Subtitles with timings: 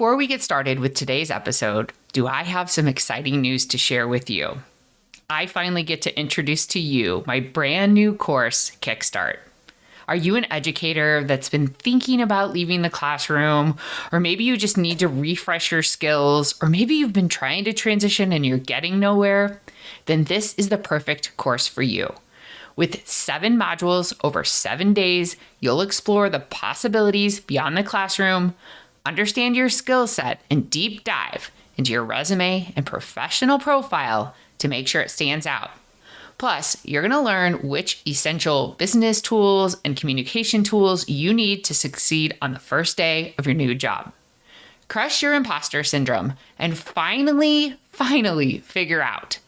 [0.00, 4.08] Before we get started with today's episode, do I have some exciting news to share
[4.08, 4.62] with you?
[5.28, 9.36] I finally get to introduce to you my brand new course, Kickstart.
[10.08, 13.76] Are you an educator that's been thinking about leaving the classroom?
[14.10, 16.54] Or maybe you just need to refresh your skills?
[16.62, 19.60] Or maybe you've been trying to transition and you're getting nowhere?
[20.06, 22.14] Then this is the perfect course for you.
[22.74, 28.54] With seven modules over seven days, you'll explore the possibilities beyond the classroom,
[29.04, 34.86] understand your skill set, and deep dive into your resume and professional profile to make
[34.86, 35.70] sure it stands out.
[36.38, 41.74] Plus, you're going to learn which essential business tools and communication tools you need to
[41.74, 44.12] succeed on the first day of your new job.
[44.88, 49.38] Crush your imposter syndrome and finally, finally figure out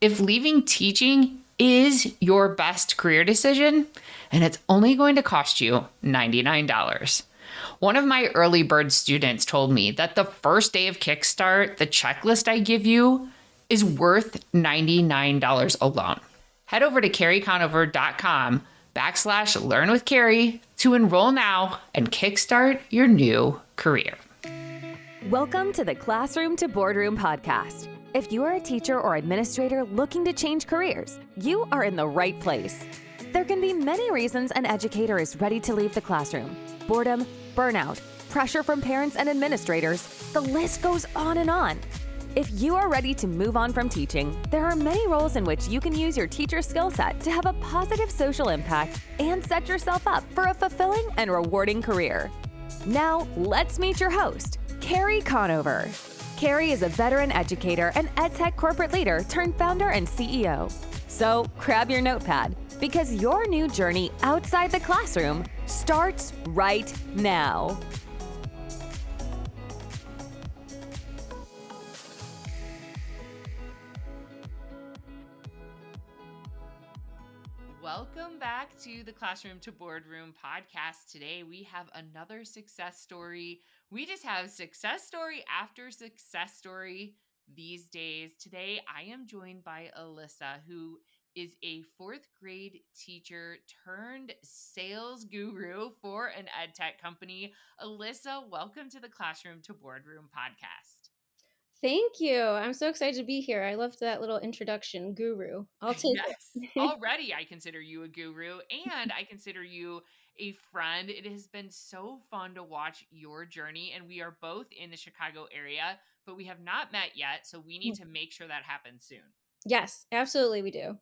[0.00, 3.86] if leaving teaching is your best career decision
[4.32, 7.22] and it's only going to cost you $99.
[7.80, 11.86] One of my early bird students told me that the first day of Kickstart, the
[11.86, 13.30] checklist I give you
[13.70, 16.20] is worth $99 alone.
[16.66, 23.58] Head over to carrieconover.com backslash learn with Carrie to enroll now and kickstart your new
[23.76, 24.18] career.
[25.30, 27.88] Welcome to the Classroom to Boardroom podcast.
[28.12, 32.06] If you are a teacher or administrator looking to change careers, you are in the
[32.06, 32.84] right place.
[33.32, 36.54] There can be many reasons an educator is ready to leave the classroom
[36.90, 37.24] boredom,
[37.60, 41.78] burnout, pressure from parents and administrators, the list goes on and on.
[42.34, 45.68] If you are ready to move on from teaching, there are many roles in which
[45.68, 49.68] you can use your teacher skill set to have a positive social impact and set
[49.68, 52.30] yourself up for a fulfilling and rewarding career.
[52.86, 55.90] Now, let's meet your host, Carrie Conover.
[56.38, 60.72] Carrie is a veteran educator and EdTech corporate leader turned founder and CEO.
[61.08, 67.78] So grab your notepad because your new journey outside the classroom starts right now.
[77.80, 81.10] Welcome back to the Classroom to Boardroom podcast.
[81.12, 83.60] Today we have another success story.
[83.90, 87.14] We just have success story after success story
[87.54, 88.32] these days.
[88.36, 90.98] Today I am joined by Alyssa, who
[91.36, 97.52] is a fourth grade teacher turned sales guru for an ed tech company.
[97.82, 101.08] Alyssa, welcome to the Classroom to Boardroom podcast.
[101.82, 102.42] Thank you.
[102.42, 103.62] I'm so excited to be here.
[103.62, 105.64] I loved that little introduction, guru.
[105.80, 106.50] I'll take yes.
[106.54, 106.70] it.
[106.76, 108.58] Already, I consider you a guru
[108.92, 110.02] and I consider you
[110.38, 111.08] a friend.
[111.08, 113.92] It has been so fun to watch your journey.
[113.96, 117.46] And we are both in the Chicago area, but we have not met yet.
[117.46, 118.00] So we need Mm.
[118.00, 119.32] to make sure that happens soon.
[119.64, 120.98] yes, absolutely, we do.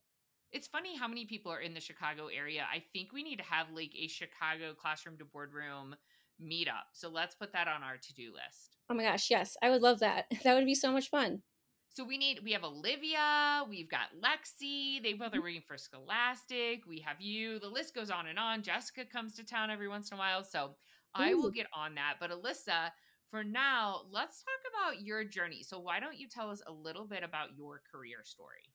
[0.53, 2.65] It's funny how many people are in the Chicago area.
[2.73, 5.95] I think we need to have like a Chicago classroom to boardroom
[6.43, 6.89] meetup.
[6.93, 8.77] So let's put that on our to do list.
[8.91, 10.27] Oh my gosh, yes, I would love that.
[10.45, 11.43] That would be so much fun.
[11.91, 15.43] So we need we have Olivia, we've got Lexi, they both are mm-hmm.
[15.43, 18.63] working for Scholastic, we have you, the list goes on and on.
[18.63, 20.45] Jessica comes to town every once in a while.
[20.45, 20.77] So
[21.15, 22.15] I will get on that.
[22.21, 22.91] But Alyssa,
[23.31, 25.63] for now, let's talk about your journey.
[25.63, 28.73] So why don't you tell us a little bit about your career story?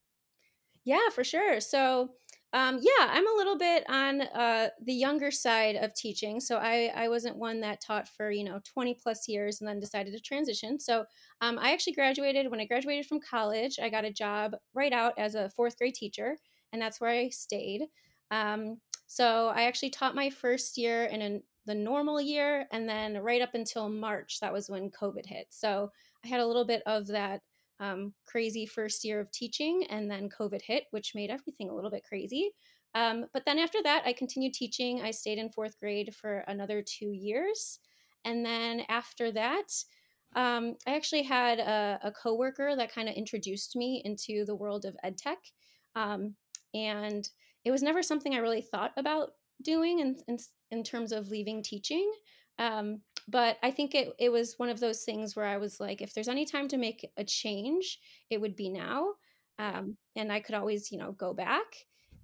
[0.85, 1.59] Yeah, for sure.
[1.61, 2.09] So,
[2.51, 6.39] um, yeah, I'm a little bit on uh, the younger side of teaching.
[6.39, 9.79] So I, I wasn't one that taught for, you know, 20 plus years and then
[9.79, 10.79] decided to transition.
[10.79, 11.05] So
[11.41, 13.79] um, I actually graduated when I graduated from college.
[13.81, 16.38] I got a job right out as a fourth grade teacher,
[16.71, 17.83] and that's where I stayed.
[18.29, 23.17] Um, so I actually taught my first year in an, the normal year, and then
[23.19, 25.47] right up until March, that was when COVID hit.
[25.50, 25.91] So
[26.23, 27.41] I had a little bit of that
[27.83, 31.91] um, crazy first year of teaching, and then COVID hit, which made everything a little
[31.91, 32.51] bit crazy.
[32.95, 35.01] Um, but then after that, I continued teaching.
[35.01, 37.79] I stayed in fourth grade for another two years.
[38.23, 39.67] And then after that,
[40.35, 44.85] um, I actually had a, a coworker that kind of introduced me into the world
[44.85, 45.39] of ed tech.
[45.95, 46.35] Um,
[46.73, 47.27] and
[47.65, 50.38] it was never something I really thought about doing in, in,
[50.71, 52.09] in terms of leaving teaching.
[52.59, 56.02] Um, but I think it, it was one of those things where I was like,
[56.02, 58.00] if there's any time to make a change,
[58.30, 59.13] it would be now.
[59.60, 61.66] Um, and I could always, you know, go back.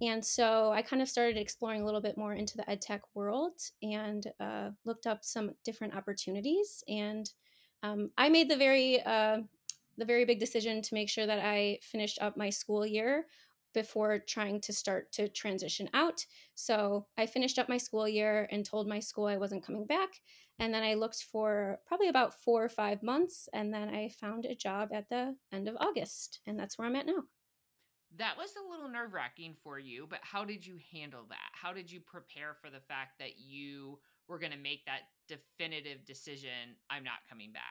[0.02, 3.02] And so I kind of started exploring a little bit more into the ed tech
[3.14, 3.52] world
[3.82, 6.82] and uh, looked up some different opportunities.
[6.88, 7.30] And
[7.82, 9.38] um, I made the very, uh,
[9.98, 13.26] the very big decision to make sure that I finished up my school year
[13.74, 16.24] before trying to start to transition out.
[16.54, 20.10] So I finished up my school year and told my school I wasn't coming back.
[20.58, 23.48] And then I looked for probably about four or five months.
[23.52, 26.40] And then I found a job at the end of August.
[26.46, 27.24] And that's where I'm at now.
[28.18, 31.50] That was a little nerve wracking for you, but how did you handle that?
[31.52, 36.04] How did you prepare for the fact that you were going to make that definitive
[36.04, 36.76] decision?
[36.90, 37.62] I'm not coming back.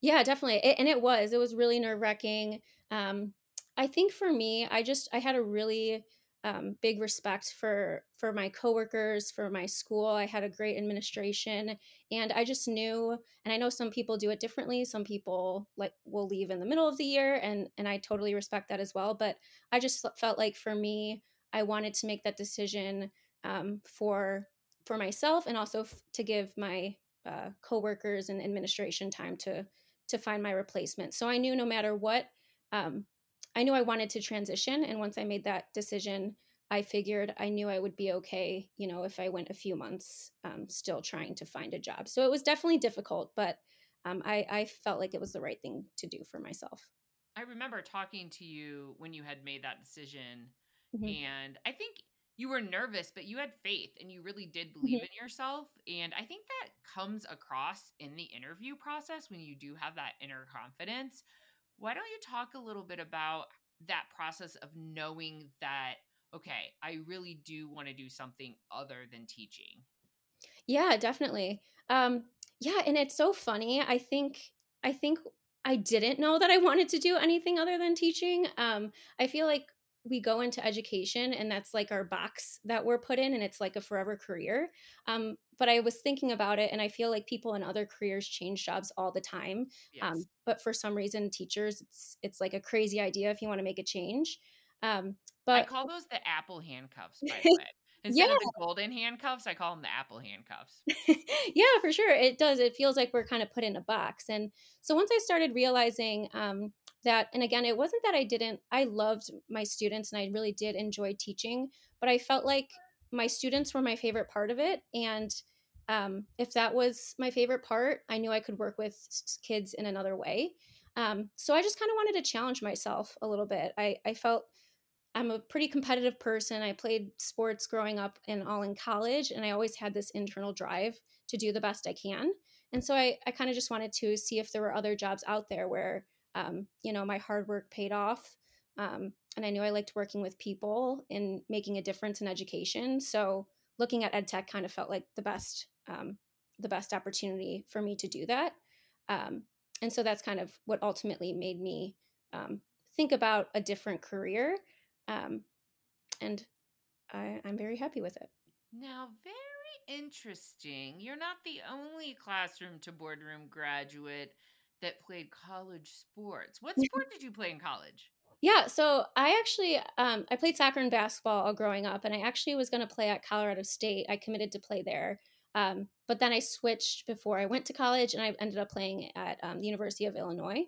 [0.00, 0.58] Yeah, definitely.
[0.68, 1.32] It, and it was.
[1.32, 2.60] It was really nerve wracking.
[2.90, 3.34] Um,
[3.82, 6.04] I think for me, I just I had a really
[6.44, 10.06] um, big respect for for my coworkers, for my school.
[10.06, 11.76] I had a great administration,
[12.12, 13.18] and I just knew.
[13.44, 14.84] And I know some people do it differently.
[14.84, 18.34] Some people like will leave in the middle of the year, and and I totally
[18.34, 19.14] respect that as well.
[19.14, 19.38] But
[19.72, 23.10] I just felt like for me, I wanted to make that decision
[23.42, 24.46] um, for
[24.86, 26.94] for myself, and also f- to give my
[27.26, 29.66] uh, coworkers and administration time to
[30.06, 31.14] to find my replacement.
[31.14, 32.30] So I knew no matter what,
[32.70, 33.06] um,
[33.54, 34.84] I knew I wanted to transition.
[34.84, 36.36] And once I made that decision,
[36.70, 39.76] I figured I knew I would be okay, you know, if I went a few
[39.76, 42.08] months um, still trying to find a job.
[42.08, 43.58] So it was definitely difficult, but
[44.04, 46.90] um, I, I felt like it was the right thing to do for myself.
[47.36, 50.52] I remember talking to you when you had made that decision.
[50.92, 51.16] Mhm.
[51.16, 52.02] And I think
[52.36, 55.02] you were nervous, but you had faith and you really did believe Mhm.
[55.02, 55.68] in yourself.
[55.86, 60.14] And I think that comes across in the interview process when you do have that
[60.20, 61.24] inner confidence.
[61.82, 63.46] Why don't you talk a little bit about
[63.88, 65.94] that process of knowing that,
[66.32, 69.82] okay, I really do want to do something other than teaching?
[70.68, 71.60] Yeah, definitely.
[71.90, 72.22] Um,
[72.60, 73.82] yeah, and it's so funny.
[73.82, 74.52] I think
[74.84, 75.18] I think
[75.64, 78.46] I didn't know that I wanted to do anything other than teaching.
[78.56, 79.66] Um, I feel like
[80.04, 83.60] we go into education and that's like our box that we're put in and it's
[83.60, 84.70] like a forever career.
[85.06, 88.26] Um, but I was thinking about it and I feel like people in other careers
[88.26, 89.66] change jobs all the time.
[89.92, 90.04] Yes.
[90.04, 93.60] Um, but for some reason teachers it's it's like a crazy idea if you want
[93.60, 94.38] to make a change.
[94.82, 95.14] Um,
[95.46, 97.56] but I call those the apple handcuffs, by the way.
[97.58, 97.64] yeah,
[98.04, 100.82] Instead of the golden handcuffs, I call them the apple handcuffs.
[101.54, 102.10] yeah, for sure.
[102.10, 102.58] It does.
[102.58, 104.24] It feels like we're kind of put in a box.
[104.28, 104.50] And
[104.80, 106.72] so once I started realizing um,
[107.04, 110.52] that, and again, it wasn't that I didn't, I loved my students and I really
[110.52, 111.68] did enjoy teaching,
[112.00, 112.70] but I felt like
[113.10, 114.80] my students were my favorite part of it.
[114.94, 115.30] And
[115.88, 118.96] um, if that was my favorite part, I knew I could work with
[119.46, 120.52] kids in another way.
[120.96, 123.72] Um, so I just kind of wanted to challenge myself a little bit.
[123.78, 124.44] I, I felt
[125.14, 126.62] I'm a pretty competitive person.
[126.62, 130.52] I played sports growing up and all in college, and I always had this internal
[130.52, 132.32] drive to do the best I can.
[132.72, 135.22] And so I, I kind of just wanted to see if there were other jobs
[135.26, 138.36] out there where, um, you know, my hard work paid off.
[138.78, 143.00] Um, and I knew I liked working with people and making a difference in education.
[143.00, 143.46] So
[143.78, 146.16] looking at ed tech kind of felt like the best, um,
[146.58, 148.52] the best opportunity for me to do that.
[149.08, 149.42] Um,
[149.82, 151.96] and so that's kind of what ultimately made me
[152.32, 152.60] um,
[152.96, 154.56] think about a different career
[155.08, 155.42] um,
[156.20, 156.44] and
[157.12, 158.28] I, I'm very happy with it.
[158.72, 160.96] Now, very interesting.
[160.98, 164.34] You're not the only classroom to boardroom graduate
[164.82, 166.60] that played college sports.
[166.60, 168.10] What sport did you play in college?
[168.42, 172.20] Yeah, so I actually um, I played soccer and basketball all growing up, and I
[172.20, 174.06] actually was going to play at Colorado State.
[174.08, 175.20] I committed to play there,
[175.54, 179.10] um, but then I switched before I went to college, and I ended up playing
[179.16, 180.64] at um, the University of Illinois.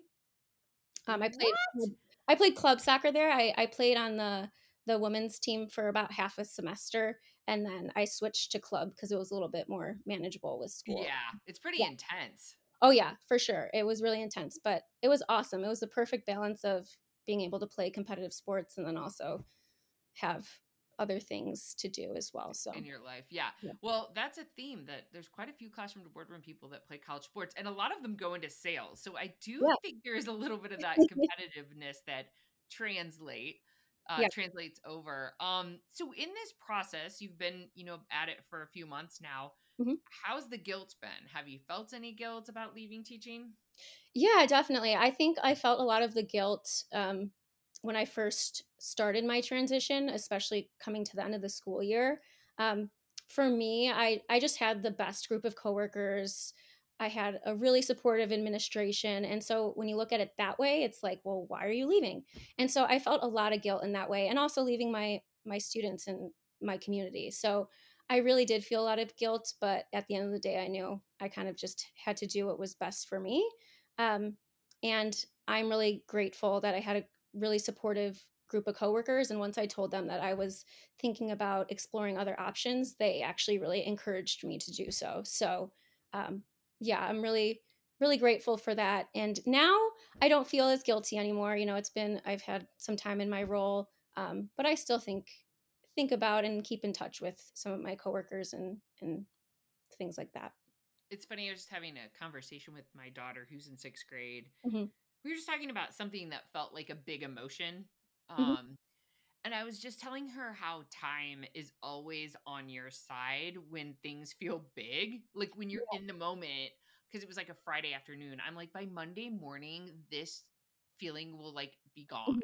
[1.07, 1.89] Um, I played What?
[2.27, 3.29] I played club soccer there.
[3.31, 4.49] I, I played on the
[4.87, 9.11] the women's team for about half a semester, and then I switched to club because
[9.11, 11.03] it was a little bit more manageable with school.
[11.03, 11.89] Yeah, it's pretty Yeah.
[11.89, 12.55] intense.
[12.85, 13.71] Oh yeah, for sure.
[13.73, 15.63] It was really intense, but it was awesome.
[15.63, 16.87] It was the perfect balance of
[17.25, 19.43] being able to play competitive sports and then also
[20.15, 20.47] have
[20.99, 22.53] other things to do as well.
[22.53, 23.25] So in your life.
[23.29, 23.49] Yeah.
[23.61, 23.73] Yeah.
[23.81, 26.97] Well, that's a theme that there's quite a few classroom to boardroom people that play
[26.99, 29.01] college sports, and a lot of them go into sales.
[29.01, 32.27] So I do yeah, think there is a little bit of that competitiveness that
[32.69, 33.61] translate
[34.09, 34.27] uh, yeah.
[34.31, 35.33] translates over.
[35.39, 39.19] Um, so in this process, you've been, you know, at it for a few months
[39.21, 39.53] now.
[39.79, 39.95] Mhm.
[40.23, 41.27] How's the guilt been?
[41.27, 43.57] Have you felt any guilt about leaving teaching?
[44.13, 44.95] Yeah, definitely.
[44.95, 47.31] I think I felt a lot of the guilt um,
[47.81, 52.21] when I first started my transition, especially coming to the end of the school year.
[52.57, 52.91] Um,
[53.27, 56.53] for me, I I just had the best group of coworkers.
[56.99, 60.83] I had a really supportive administration, and so when you look at it that way,
[60.83, 62.23] it's like, well, why are you leaving?
[62.57, 65.21] And so I felt a lot of guilt in that way, and also leaving my
[65.43, 67.31] my students and my community.
[67.31, 67.69] So
[68.09, 70.63] I really did feel a lot of guilt, but at the end of the day,
[70.63, 73.49] I knew I kind of just had to do what was best for me
[73.97, 74.37] um,
[74.83, 79.31] and I'm really grateful that I had a really supportive group of coworkers.
[79.31, 80.65] And once I told them that I was
[80.99, 85.21] thinking about exploring other options, they actually really encouraged me to do so.
[85.25, 85.71] So,
[86.13, 86.43] um,
[86.79, 87.61] yeah, I'm really,
[87.99, 89.07] really grateful for that.
[89.15, 89.77] And now
[90.21, 91.55] I don't feel as guilty anymore.
[91.55, 94.99] You know, it's been, I've had some time in my role, um, but I still
[94.99, 95.27] think,
[95.95, 99.25] think about and keep in touch with some of my coworkers and, and
[99.97, 100.53] things like that.
[101.09, 101.47] It's funny.
[101.47, 104.45] I was just having a conversation with my daughter who's in sixth grade.
[104.65, 104.91] Mhm.
[105.23, 107.89] We were just talking about something that felt like a big emotion.
[108.29, 108.57] Mhm.
[108.57, 108.77] Um,
[109.43, 114.33] And I was just telling her how time is always on your side when things
[114.33, 115.21] feel big.
[115.35, 116.71] Like when you're in the moment,
[117.07, 118.41] because it was like a Friday afternoon.
[118.45, 120.45] I'm like, by Monday morning, this
[120.99, 122.41] feeling will like be gone.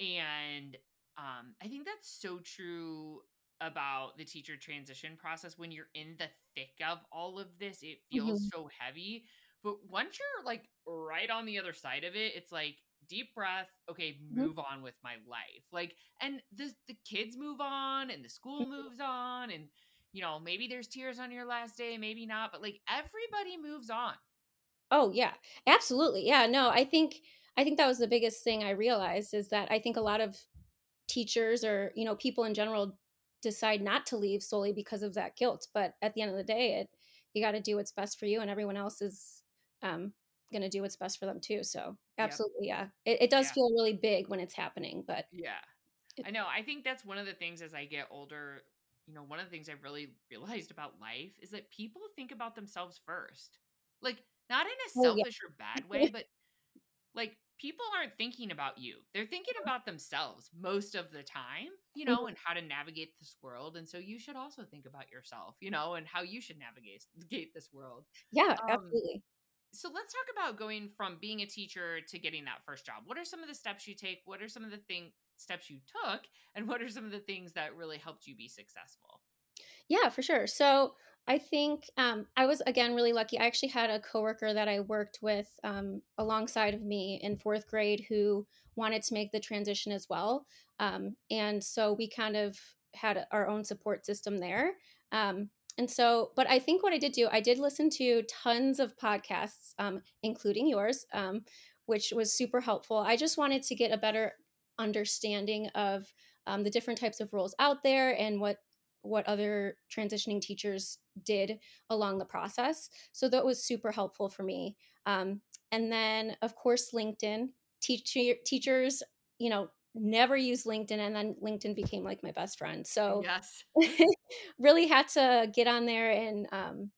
[0.00, 0.04] Mm-hmm.
[0.06, 0.76] And
[1.18, 3.20] um, I think that's so true
[3.60, 7.98] about the teacher transition process when you're in the thick of all of this it
[8.10, 8.58] feels mm-hmm.
[8.58, 9.24] so heavy
[9.62, 12.76] but once you're like right on the other side of it it's like
[13.08, 14.40] deep breath okay mm-hmm.
[14.40, 14.72] move mm-hmm.
[14.72, 18.70] on with my life like and the the kids move on and the school mm-hmm.
[18.70, 19.64] moves on and
[20.12, 23.90] you know maybe there's tears on your last day maybe not but like everybody moves
[23.90, 24.14] on
[24.90, 25.32] oh yeah
[25.66, 27.16] absolutely yeah no i think
[27.56, 30.20] i think that was the biggest thing i realized is that i think a lot
[30.20, 30.36] of
[31.10, 32.96] teachers or you know people in general
[33.42, 36.44] decide not to leave solely because of that guilt but at the end of the
[36.44, 36.88] day it
[37.34, 39.42] you got to do what's best for you and everyone else is
[39.82, 40.12] um,
[40.52, 42.90] going to do what's best for them too so absolutely yep.
[43.06, 43.52] yeah it, it does yeah.
[43.52, 45.50] feel really big when it's happening but yeah
[46.16, 48.62] it, i know i think that's one of the things as i get older
[49.06, 52.30] you know one of the things i've really realized about life is that people think
[52.30, 53.58] about themselves first
[54.02, 55.48] like not in a selfish oh, yeah.
[55.48, 56.24] or bad way but
[57.14, 58.96] like people aren't thinking about you.
[59.12, 62.28] They're thinking about themselves most of the time, you know, mm-hmm.
[62.28, 63.76] and how to navigate this world.
[63.76, 67.54] And so you should also think about yourself, you know, and how you should navigate
[67.54, 68.04] this world.
[68.32, 69.22] Yeah, um, absolutely.
[69.72, 73.02] So let's talk about going from being a teacher to getting that first job.
[73.04, 74.22] What are some of the steps you take?
[74.24, 76.22] What are some of the thing steps you took?
[76.54, 79.20] And what are some of the things that really helped you be successful?
[79.90, 80.46] Yeah, for sure.
[80.46, 80.94] So
[81.28, 83.38] I think um, I was again really lucky.
[83.38, 87.66] I actually had a coworker that I worked with um, alongside of me in fourth
[87.68, 90.46] grade who wanted to make the transition as well,
[90.78, 92.58] um, and so we kind of
[92.94, 94.74] had our own support system there.
[95.12, 98.80] Um, and so, but I think what I did do, I did listen to tons
[98.80, 101.44] of podcasts, um, including yours, um,
[101.86, 102.98] which was super helpful.
[102.98, 104.32] I just wanted to get a better
[104.78, 106.12] understanding of
[106.64, 108.56] the different types of roles out there and what
[109.02, 111.58] what other transitioning teachers did
[111.90, 112.90] along the process.
[113.12, 114.76] So that was super helpful for me.
[115.06, 115.40] Um,
[115.72, 117.48] and then, of course, LinkedIn.
[117.82, 119.02] Teacher, teachers,
[119.38, 122.86] you know, never used LinkedIn, and then LinkedIn became like my best friend.
[122.86, 123.64] So yes,
[124.58, 126.90] really had to get on there and um,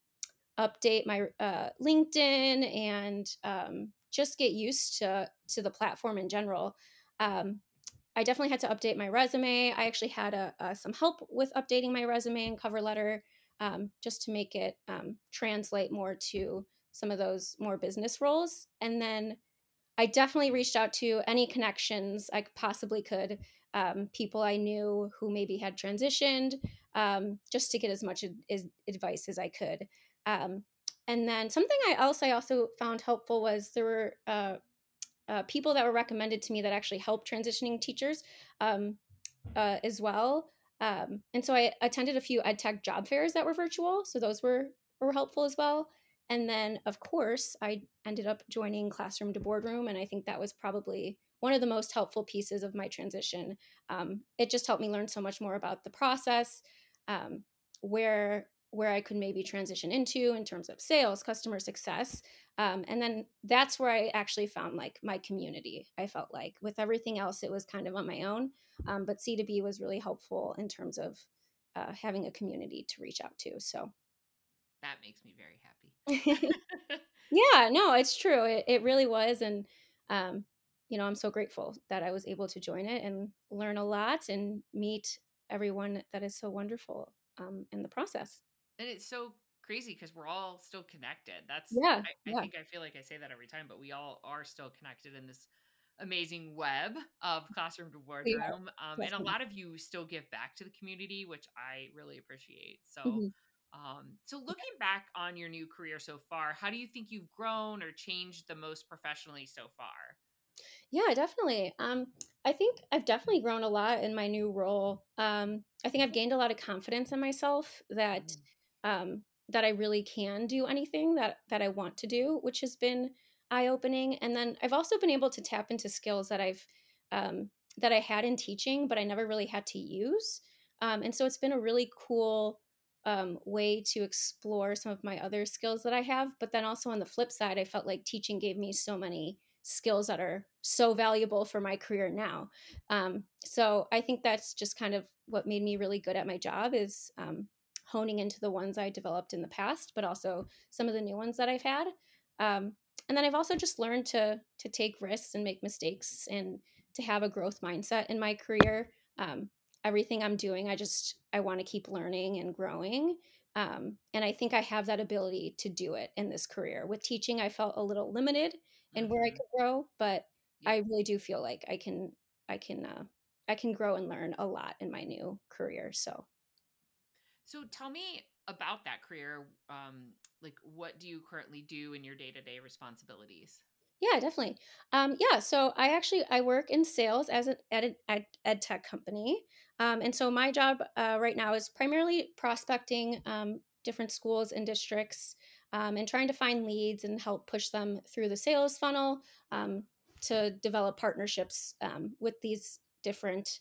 [0.59, 6.75] update my uh, LinkedIn and um, just get used to to the platform in general.
[7.21, 7.61] Um,
[8.15, 9.73] I definitely had to update my resume.
[9.73, 13.25] I actually had a, a, some help with updating my resume and cover letter
[13.61, 18.67] um, just to make it um, translate more to some of those more business roles.
[18.81, 19.37] And then
[19.97, 23.39] I definitely reached out to any connections I possibly could,
[23.73, 26.55] um, people I knew who maybe had transitioned,
[26.95, 29.87] um, just to get as much ad- advice as I could.
[30.27, 30.65] Um,
[31.09, 34.57] and then something I else I also found helpful was there were uh,
[35.33, 38.23] uh, people that were recommended to me that actually help transitioning teachers
[38.61, 38.97] um,
[39.57, 40.51] uh, as well.
[40.83, 44.03] Um, and so I attended a few ed tech job fairs that were virtual.
[44.05, 44.67] So those were,
[45.01, 45.89] were helpful as well.
[46.29, 49.89] And then, of course, I ended up joining Classroom to Boardroom.
[49.89, 53.57] And I think that was probably one of the most helpful pieces of my transition.
[53.89, 56.63] Um, it just helped me learn so much more about the process,
[57.09, 57.45] um,
[57.81, 62.23] where where I could maybe transition into in terms of sales, customer success.
[62.57, 65.87] Um, and then that's where I actually found like my community.
[65.99, 68.51] I felt like with everything else, it was kind of on my own.
[68.87, 71.19] Um, but C2B was really helpful in terms of
[71.77, 73.61] uh, having a community to reach out to.
[73.61, 73.93] So
[74.81, 76.51] that makes me very happy.
[77.31, 78.45] yeah, no, it's true.
[78.47, 79.43] It, it really was.
[79.43, 79.67] And,
[80.09, 80.45] um,
[80.89, 83.85] you know, I'm so grateful that I was able to join it and learn a
[83.85, 85.19] lot and meet
[85.51, 88.41] everyone that is so wonderful um, in the process
[88.83, 91.35] and it's so crazy because we're all still connected.
[91.47, 92.03] That's yeah.
[92.05, 92.41] I, yeah.
[92.41, 95.15] Think I feel like I say that every time, but we all are still connected
[95.15, 95.47] in this
[96.01, 98.69] amazing web of classroom to boardroom.
[98.83, 102.19] Um, and a lot of you still give back to the community, which I really
[102.19, 102.81] appreciate.
[102.85, 103.03] So.
[103.03, 103.27] Mm-hmm.
[103.75, 107.31] Um, so looking back on your new career so far, how do you think you've
[107.31, 109.87] grown or changed the most professionally so far?
[110.91, 111.73] Yeah, definitely.
[111.79, 112.05] Um,
[112.45, 115.05] I think I've definitely grown a lot in my new role.
[115.17, 118.37] Um, I think I've gained a lot of confidence in myself that mm
[118.85, 122.77] um, that I really can do anything that that I want to do, which has
[122.77, 123.11] been
[123.51, 124.17] eye opening.
[124.19, 126.65] And then I've also been able to tap into skills that I've
[127.13, 130.41] um, that I had in teaching, but I never really had to use.
[130.81, 132.61] Um, and so it's been a really cool
[133.05, 136.29] um, way to explore some of my other skills that I have.
[136.41, 139.39] But then also on the flip side, I felt like teaching gave me so many
[139.63, 142.49] skills that are so valuable for my career now.
[142.91, 146.37] Um, so I think that's just kind of what made me really good at my
[146.37, 147.47] job is um,
[147.93, 151.17] honing into the ones I developed in the past, but also some of the new
[151.17, 151.89] ones that I've had.
[152.39, 152.77] Um,
[153.09, 156.61] and then I've also just learned to to take risks and make mistakes and
[156.95, 158.91] to have a growth mindset in my career.
[159.19, 159.51] Um,
[159.85, 163.19] everything I'm doing, I just I want to keep learning and growing
[163.55, 166.87] Um, and I think I have that ability to do it in this career.
[166.87, 168.57] With teaching, I felt a little limited
[168.95, 169.37] in where I Mhm.
[169.37, 170.27] could grow, but
[170.61, 170.73] Yeah.
[170.73, 172.17] I really do feel like I can
[172.49, 173.05] I can uh,
[173.49, 175.93] I can grow and learn a lot in my new career.
[175.93, 176.29] So
[177.45, 179.47] So tell me about that career.
[179.69, 183.61] Um, like, what do you currently do in your day to day responsibilities?
[184.03, 184.57] yeah, definitely.
[184.93, 188.85] Um, yeah, so I actually I work in sales as an ed, ed, ed tech
[188.85, 189.45] company,
[189.79, 194.67] um, and so my job uh, right now is primarily prospecting um, different schools and
[194.67, 195.37] districts,
[195.73, 199.21] um, and trying to find leads and help push them through the sales funnel
[199.53, 199.85] um,
[200.23, 203.61] to develop partnerships um, with these different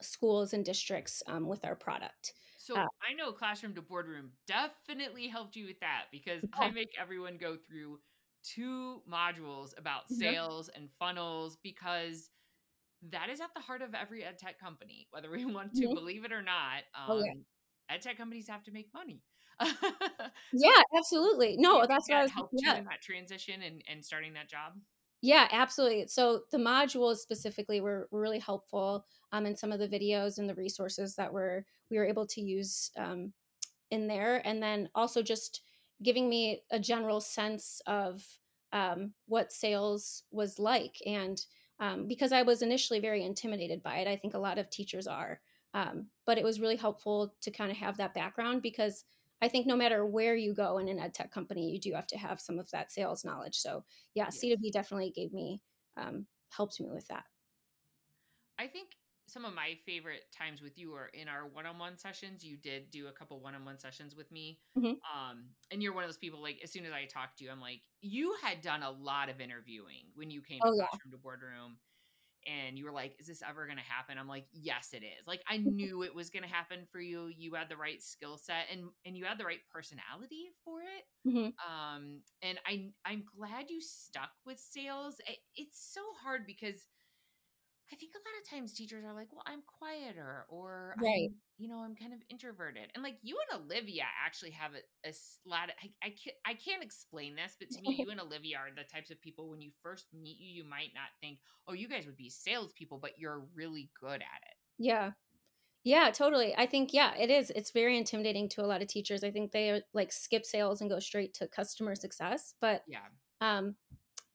[0.00, 2.32] schools and districts with our product.
[2.74, 6.90] Uh, So I know Classroom to Boardroom definitely helped you with that because I make
[6.98, 8.00] everyone go through
[8.42, 10.34] two modules about Mhm.
[10.34, 12.30] sales and funnels because
[13.02, 15.94] that is at the heart of every ed tech company, whether we want to Mhm.
[15.94, 16.84] believe it or not.
[17.06, 17.32] Oh yeah.
[17.32, 17.44] Um,
[17.90, 19.22] ed tech companies have to make money.
[19.60, 19.70] so
[20.52, 21.56] Yeah, absolutely.
[21.58, 22.32] No, that's what I was.
[22.32, 24.74] helped you in that transition and, and starting that job?
[25.22, 26.08] Yeah, absolutely.
[26.08, 30.54] So the modules specifically were, really helpful um, in some of the videos and the
[30.54, 33.32] resources that were we were able to use um,
[33.90, 35.62] in there, and then also just
[36.02, 38.26] giving me a general sense of
[38.72, 41.44] um, what sales was like, and
[41.80, 45.06] um, because I was initially very intimidated by it, I think a lot of teachers
[45.06, 45.40] are,
[45.74, 49.04] um, but it was really helpful to kind of have that background because
[49.42, 52.06] I think no matter where you go in an ed tech company, you do have
[52.08, 53.58] to have some of that sales knowledge.
[53.58, 53.84] So
[54.14, 54.46] yeah, Yes.
[54.48, 55.62] C2B definitely gave me
[55.96, 57.26] um, helped me with that.
[58.58, 58.96] I think
[59.28, 62.44] some of my favorite times with you are in our one-on-one sessions.
[62.44, 64.60] You did do a couple one-on-one sessions with me.
[64.74, 65.02] Mhm.
[65.12, 67.50] Um, and you're one of those people like as soon as I talked to you,
[67.50, 70.88] I'm like, you had done a lot of interviewing when you came to Oh yeah,
[70.90, 71.78] Classroom to Boardroom.
[72.46, 74.18] And you were like, is this ever gonna happen?
[74.18, 75.26] I'm like, yes, it is.
[75.26, 77.26] Like I knew it was gonna happen for you.
[77.28, 81.04] You had the right skill set and and you had the right personality for it.
[81.24, 85.16] hmm Um, and I I'm glad you stuck with sales.
[85.26, 86.86] It, it's so hard because
[87.92, 91.28] I think a lot of times teachers are like, well, I'm quieter or right.
[91.30, 92.88] I'm, you know, I'm kind of introverted.
[92.94, 95.12] And like you and Olivia actually have a
[95.46, 98.56] lot of, I, I, can't, I can't explain this, but to me, you and Olivia
[98.56, 101.74] are the types of people when you first meet you, you might not think, oh,
[101.74, 104.56] you guys would be salespeople, but you're really good at it.
[104.78, 105.12] Yeah,
[105.84, 106.54] yeah, totally.
[106.56, 107.50] I think yeah, it is.
[107.50, 109.24] It's very intimidating to a lot of teachers.
[109.24, 112.54] I think they uh, like skip sales and go straight to customer success.
[112.60, 112.98] But Yeah.
[113.40, 113.74] um,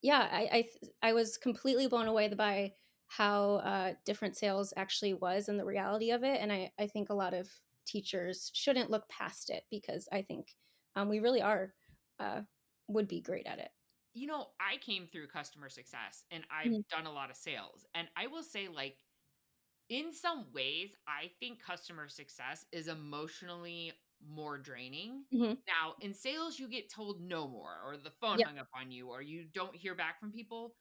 [0.02, 0.66] yeah, I
[1.02, 2.74] I, I was completely blown away by
[3.08, 6.40] how uh, different sales actually was and the reality of it.
[6.42, 7.50] And I I think a lot of
[7.86, 10.56] teachers shouldn't look past it because I think
[10.96, 11.76] um, we really are
[12.20, 12.44] uh,
[12.88, 13.72] would be great at it.
[14.14, 16.84] You know, I came through customer success and I've Mhm.
[16.90, 17.86] done a lot of sales.
[17.94, 18.98] And I will say, like,
[19.90, 25.26] in some ways, I think customer success is emotionally more draining.
[25.32, 25.62] Mhm.
[25.68, 28.46] Now, in sales, you get told no more, or the phone Yeah.
[28.46, 30.78] hung up on you, or you don't hear back from people.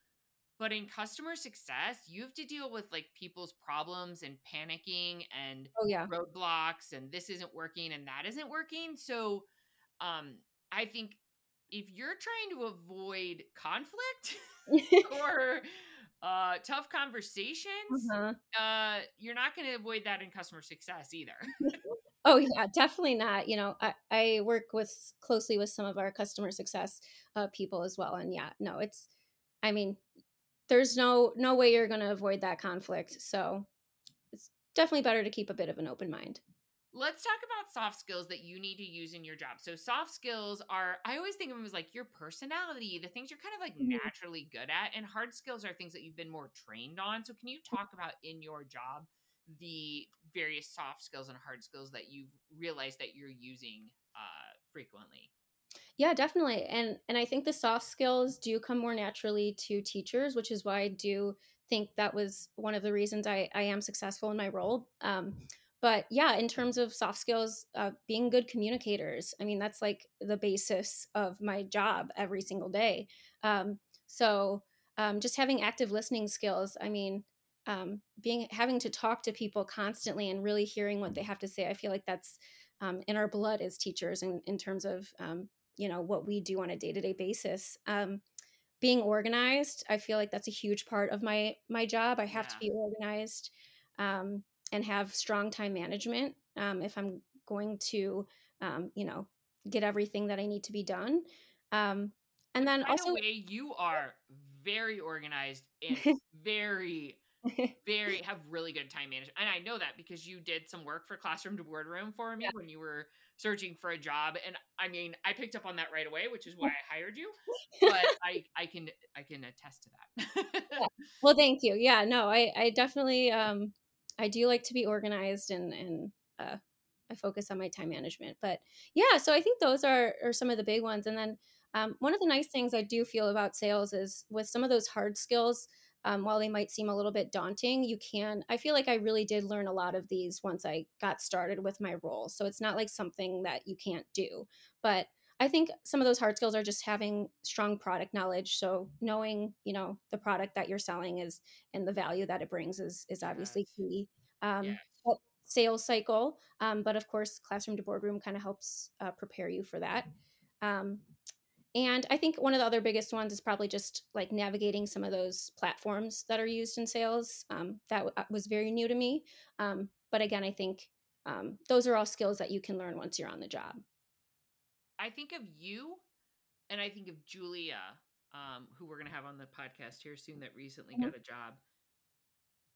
[0.59, 5.69] But in customer success, you have to deal with like people's problems and panicking and
[5.81, 6.07] Oh yeah.
[6.07, 8.97] roadblocks, and this isn't working and that isn't working.
[8.97, 9.45] So,
[10.01, 10.37] um,
[10.73, 11.17] I think
[11.71, 14.37] if you're trying to avoid conflict
[15.21, 15.61] or
[16.23, 18.33] uh, tough conversations, uh-huh.
[18.59, 21.35] uh, you're not going to avoid that in customer success either.
[22.29, 23.49] Oh yeah, definitely not.
[23.49, 24.91] You know, I, I work with
[25.21, 27.01] closely with some of our customer success
[27.37, 29.07] uh, people as well, and yeah, no, it's.
[29.63, 29.97] I mean,
[30.69, 33.21] there's no no way you're going to avoid that conflict.
[33.23, 33.67] So
[34.33, 36.41] it's definitely better to keep a bit of an open mind.
[36.93, 39.61] Let's talk about soft skills that you need to use in your job.
[39.61, 43.31] So, soft skills are, I always think of them as like your personality, the things
[43.31, 44.01] you're kind of like Mhm.
[44.01, 44.93] naturally good at.
[44.95, 47.23] And hard skills are things that you've been more trained on.
[47.25, 49.09] So, can you talk about in your job
[49.59, 55.33] the various soft skills and hard skills that you've realized that you're using uh, frequently?
[55.99, 56.65] Yeah, definitely.
[56.65, 60.65] And and I think the soft skills do come more naturally to teachers, which is
[60.65, 61.37] why I do
[61.69, 64.89] think that was one of the reasons I, I am successful in my role.
[65.01, 65.35] Um,
[65.81, 70.07] but yeah, in terms of soft skills, uh, being good communicators, I mean, that's like
[70.21, 73.09] the basis of my job every single day.
[73.43, 74.63] Um, so
[74.99, 77.25] um, just having active listening skills, I mean,
[77.67, 81.49] um, being having to talk to people constantly and really hearing what they have to
[81.49, 82.39] say, I feel like that's
[82.81, 86.41] um, in our blood as teachers in, in terms of um, you know what we
[86.41, 88.21] do on a day-to-day basis um,
[88.81, 92.49] being organized i feel like that's a huge part of my my job i have
[92.49, 93.51] to be organized
[93.99, 98.27] um, and have strong time management um, if i'm going to
[98.61, 99.27] um, you know
[99.69, 101.23] get everything that i need to be done
[101.73, 102.13] um,
[102.55, 104.15] and then by the way, you are
[104.65, 105.99] very organized and
[106.43, 107.19] very
[107.87, 109.37] very have really good time management.
[109.39, 112.45] And I know that because you did some work for Classroom to Boardroom for me
[112.45, 115.77] yeah, when you were searching for a job and i mean i picked up on
[115.77, 117.31] that right away which is why i hired you
[117.81, 120.65] but i i can i can attest to that.
[120.73, 120.87] Yeah.
[121.23, 121.75] well thank you.
[121.75, 123.73] Yeah no i i definitely um
[124.19, 126.57] i do like to be organized and and uh
[127.11, 128.59] i focus on my time management but
[128.95, 131.37] yeah so i think those are are some of the big ones and then
[131.75, 134.71] um, one of the nice things i do feel about sales is with some of
[134.71, 135.69] those hard skills
[136.05, 138.45] um, while they might seem a little bit daunting, you can.
[138.49, 141.63] I feel like I really did learn a lot of these once I got started
[141.63, 142.29] with my role.
[142.29, 144.47] So it's not like something that you can't do.
[144.83, 145.07] But
[145.41, 148.57] I think some of those hard skills are just having strong product knowledge.
[148.57, 151.41] So knowing, you know, the product that you're selling is
[151.75, 154.09] and the value that it brings is is obviously key.
[154.43, 154.79] Um.
[155.49, 159.63] Sales cycle, um, but of course, classroom to boardroom kind of helps uh, prepare you
[159.63, 160.07] for that.
[160.61, 160.99] Um,
[161.77, 165.05] and I think one of the other biggest ones is probably just like navigating some
[165.05, 167.45] of those platforms that are used in sales.
[167.51, 169.25] Um, that w- uh, was very new to me.
[169.59, 170.89] Um, but again, I think
[171.27, 173.75] um, those are all skills that you can learn once you're on the job.
[174.99, 175.97] I think of you
[176.71, 177.77] and I think of Julia,
[178.33, 181.05] um, who we're going to have on the podcast here soon that recently mm-hmm.
[181.05, 181.55] got a job.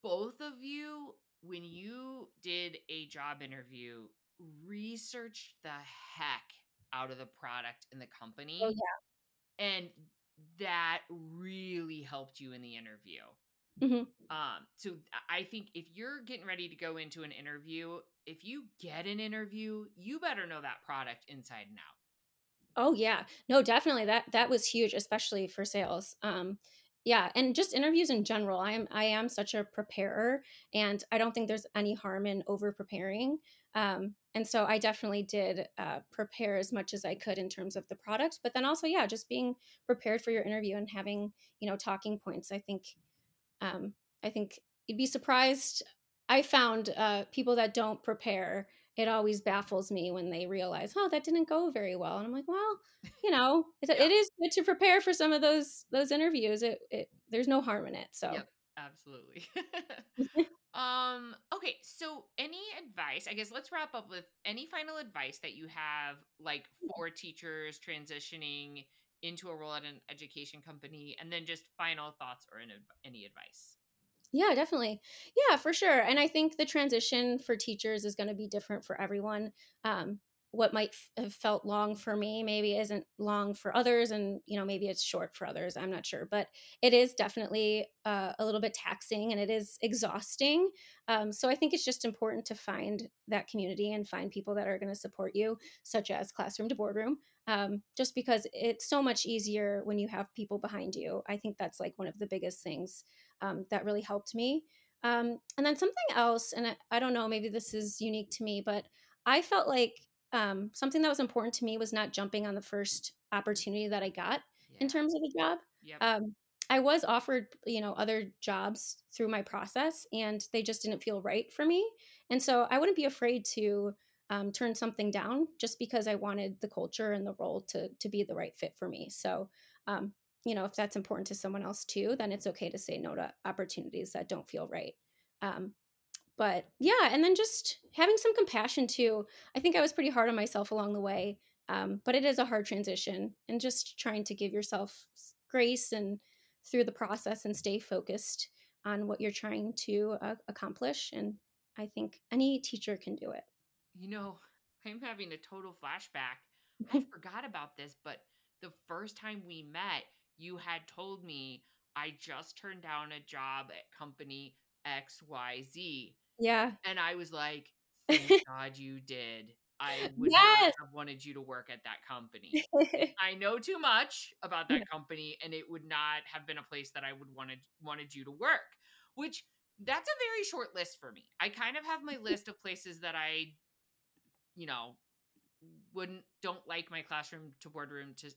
[0.02, 4.02] Both of you, when you did a job interview,
[4.66, 6.52] researched the heck
[6.92, 8.61] out of the product in the company.
[8.62, 9.66] Oh, yeah.
[9.66, 9.88] And
[10.59, 13.20] that really helped you in the interview.
[13.81, 14.03] Mm-hmm.
[14.35, 14.92] Um, so
[15.29, 19.20] I think if you're getting ready to go into an interview, if you get an
[19.20, 21.96] interview, you better know that product inside and out.
[22.76, 26.14] Oh yeah, no, definitely that that was huge, especially for sales.
[26.22, 26.59] Um,
[27.05, 28.61] yeah, and just interviews in general.
[28.61, 30.42] I am I am such a preparer,
[30.74, 33.38] and I don't think there's any harm in over preparing.
[33.74, 37.75] Um, and so I definitely did uh, prepare as much as I could in terms
[37.75, 39.55] of the product, but then also, yeah, just being
[39.87, 42.53] prepared for your interview and having you know talking points.
[42.53, 42.85] I think,
[43.61, 45.83] um, I think you'd be surprised.
[46.29, 48.69] I found uh, people that don't prepare.
[48.97, 52.33] It always baffles me when they realize, oh, that didn't go very well, and I'm
[52.33, 52.79] like, well,
[53.25, 54.05] you know, it, yeah.
[54.05, 56.62] it is good to prepare for some of those those interviews.
[56.62, 58.09] It, it there's no harm in it.
[58.12, 58.33] So.
[58.33, 59.45] Yep, absolutely.
[60.72, 65.54] Um, okay, so any advice, I guess let's wrap up with any final advice that
[65.54, 68.87] you have like for teachers transitioning
[69.22, 72.61] into a role at an education company and then just final thoughts or
[73.04, 73.76] any advice.
[74.33, 75.00] Yeah, definitely.
[75.37, 76.00] Yeah, for sure.
[76.00, 79.52] And I think the transition for teachers is going to be different for everyone.
[79.85, 80.20] Um,
[80.52, 84.58] what might f- have felt long for me maybe isn't long for others and you
[84.58, 86.48] know maybe it's short for others i'm not sure but
[86.82, 90.70] it is definitely uh, a little bit taxing and it is exhausting
[91.08, 94.66] um, so i think it's just important to find that community and find people that
[94.66, 99.02] are going to support you such as classroom to boardroom um, just because it's so
[99.02, 102.26] much easier when you have people behind you i think that's like one of the
[102.26, 103.04] biggest things
[103.40, 104.64] um, that really helped me
[105.02, 108.42] um, and then something else and I, I don't know maybe this is unique to
[108.44, 108.84] me but
[109.26, 109.94] i felt like
[110.33, 114.03] um, something that was important to me was not jumping on the first opportunity that
[114.03, 114.40] I got
[114.71, 114.79] yeah.
[114.81, 115.59] in terms of a job.
[115.83, 115.99] Yep.
[116.01, 116.35] Um,
[116.69, 121.21] I was offered, you know, other jobs through my process, and they just didn't feel
[121.21, 121.85] right for me.
[122.31, 123.93] And so I wouldn't be afraid to
[124.31, 128.09] um, turn something down just because I wanted the culture and the role to to
[128.09, 129.09] be the right fit for me.
[129.11, 129.49] So,
[129.88, 130.12] um,
[130.45, 133.16] you know, if that's important to someone else too, then it's okay to say no
[133.16, 134.95] to opportunities that don't feel right.
[135.43, 135.73] Um,
[136.40, 139.26] but yeah and then just having some compassion too.
[139.55, 142.38] I think i was pretty hard on myself along the way um, but it is
[142.40, 145.07] a hard transition and just trying to give yourself
[145.48, 146.18] grace and
[146.68, 148.48] through the process and stay focused
[148.85, 151.35] on what you're trying to uh, accomplish and
[151.79, 153.44] i think any teacher can do it.
[153.94, 154.38] You know
[154.87, 156.40] i'm having a total flashback.
[156.92, 158.22] I forgot about this but
[158.62, 160.05] the first time we met
[160.38, 161.64] you had told me
[161.96, 164.55] i just turned down a job at company
[164.87, 166.72] xyz yeah.
[166.85, 167.66] And I was like,
[168.09, 169.53] thank God you did.
[169.81, 170.61] I would yes.
[170.61, 172.64] not have wanted you to work at that company.
[173.18, 176.90] I know too much about that company, and it would not have been a place
[176.94, 178.76] that I would wanted wanted you to work.
[179.14, 179.42] Which
[179.83, 181.24] that's a very short list for me.
[181.40, 183.55] I kind of have my list of places that I,
[184.55, 184.96] you know,
[185.94, 188.31] wouldn't don't like my classroom to boardroom to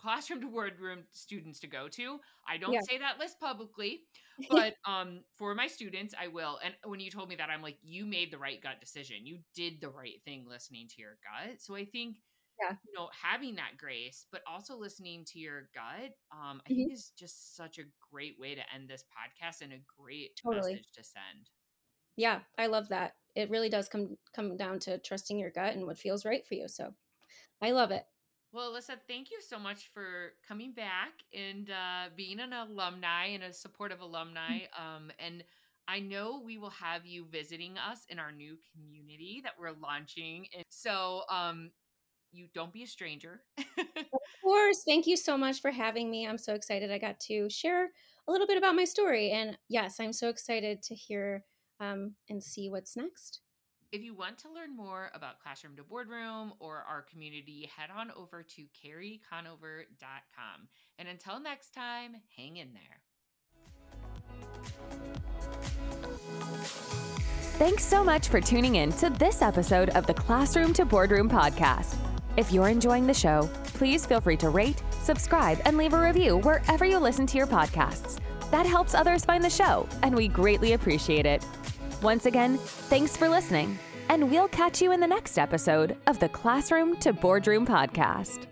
[0.00, 2.18] classroom to word room students to go to.
[2.48, 2.80] I don't yeah.
[2.88, 4.00] say that list publicly,
[4.50, 6.58] but um for my students I will.
[6.64, 9.26] And when you told me that I'm like you made the right gut decision.
[9.26, 11.60] You did the right thing listening to your gut.
[11.60, 12.16] So I think
[12.60, 12.76] yeah.
[12.86, 16.74] you know having that grace but also listening to your gut um I mm-hmm.
[16.74, 20.72] think is just such a great way to end this podcast and a great totally.
[20.72, 21.50] message to send.
[22.16, 23.14] Yeah, I love that.
[23.34, 26.54] It really does come come down to trusting your gut and what feels right for
[26.54, 26.68] you.
[26.68, 26.92] So
[27.62, 28.04] I love it.
[28.52, 33.44] Well, Alyssa, thank you so much for coming back and uh, being an alumni and
[33.44, 34.60] a supportive alumni.
[34.76, 35.44] Um, and
[35.86, 40.46] I know we will have you visiting us in our new community that we're launching.
[40.68, 41.70] So, um,
[42.32, 43.42] you don't be a stranger.
[43.78, 44.82] of course.
[44.86, 46.26] Thank you so much for having me.
[46.26, 47.84] I'm so excited I got to share
[48.28, 49.30] a little bit about my story.
[49.30, 51.44] And yes, I'm so excited to hear
[51.80, 53.40] um, and see what's next.
[53.92, 58.12] If you want to learn more about Classroom to Boardroom or our community, head on
[58.16, 60.68] over to carrieconover.com.
[60.98, 63.02] And until next time, hang in there.
[67.58, 71.96] Thanks so much for tuning in to this episode of the Classroom to Boardroom podcast.
[72.36, 76.36] If you're enjoying the show, please feel free to rate, subscribe, and leave a review
[76.38, 78.20] wherever you listen to your podcasts.
[78.52, 81.44] That helps others find the show, and we greatly appreciate it.
[82.02, 86.30] Once again, thanks for listening, and we'll catch you in the next episode of the
[86.30, 88.46] Classroom to Boardroom podcast.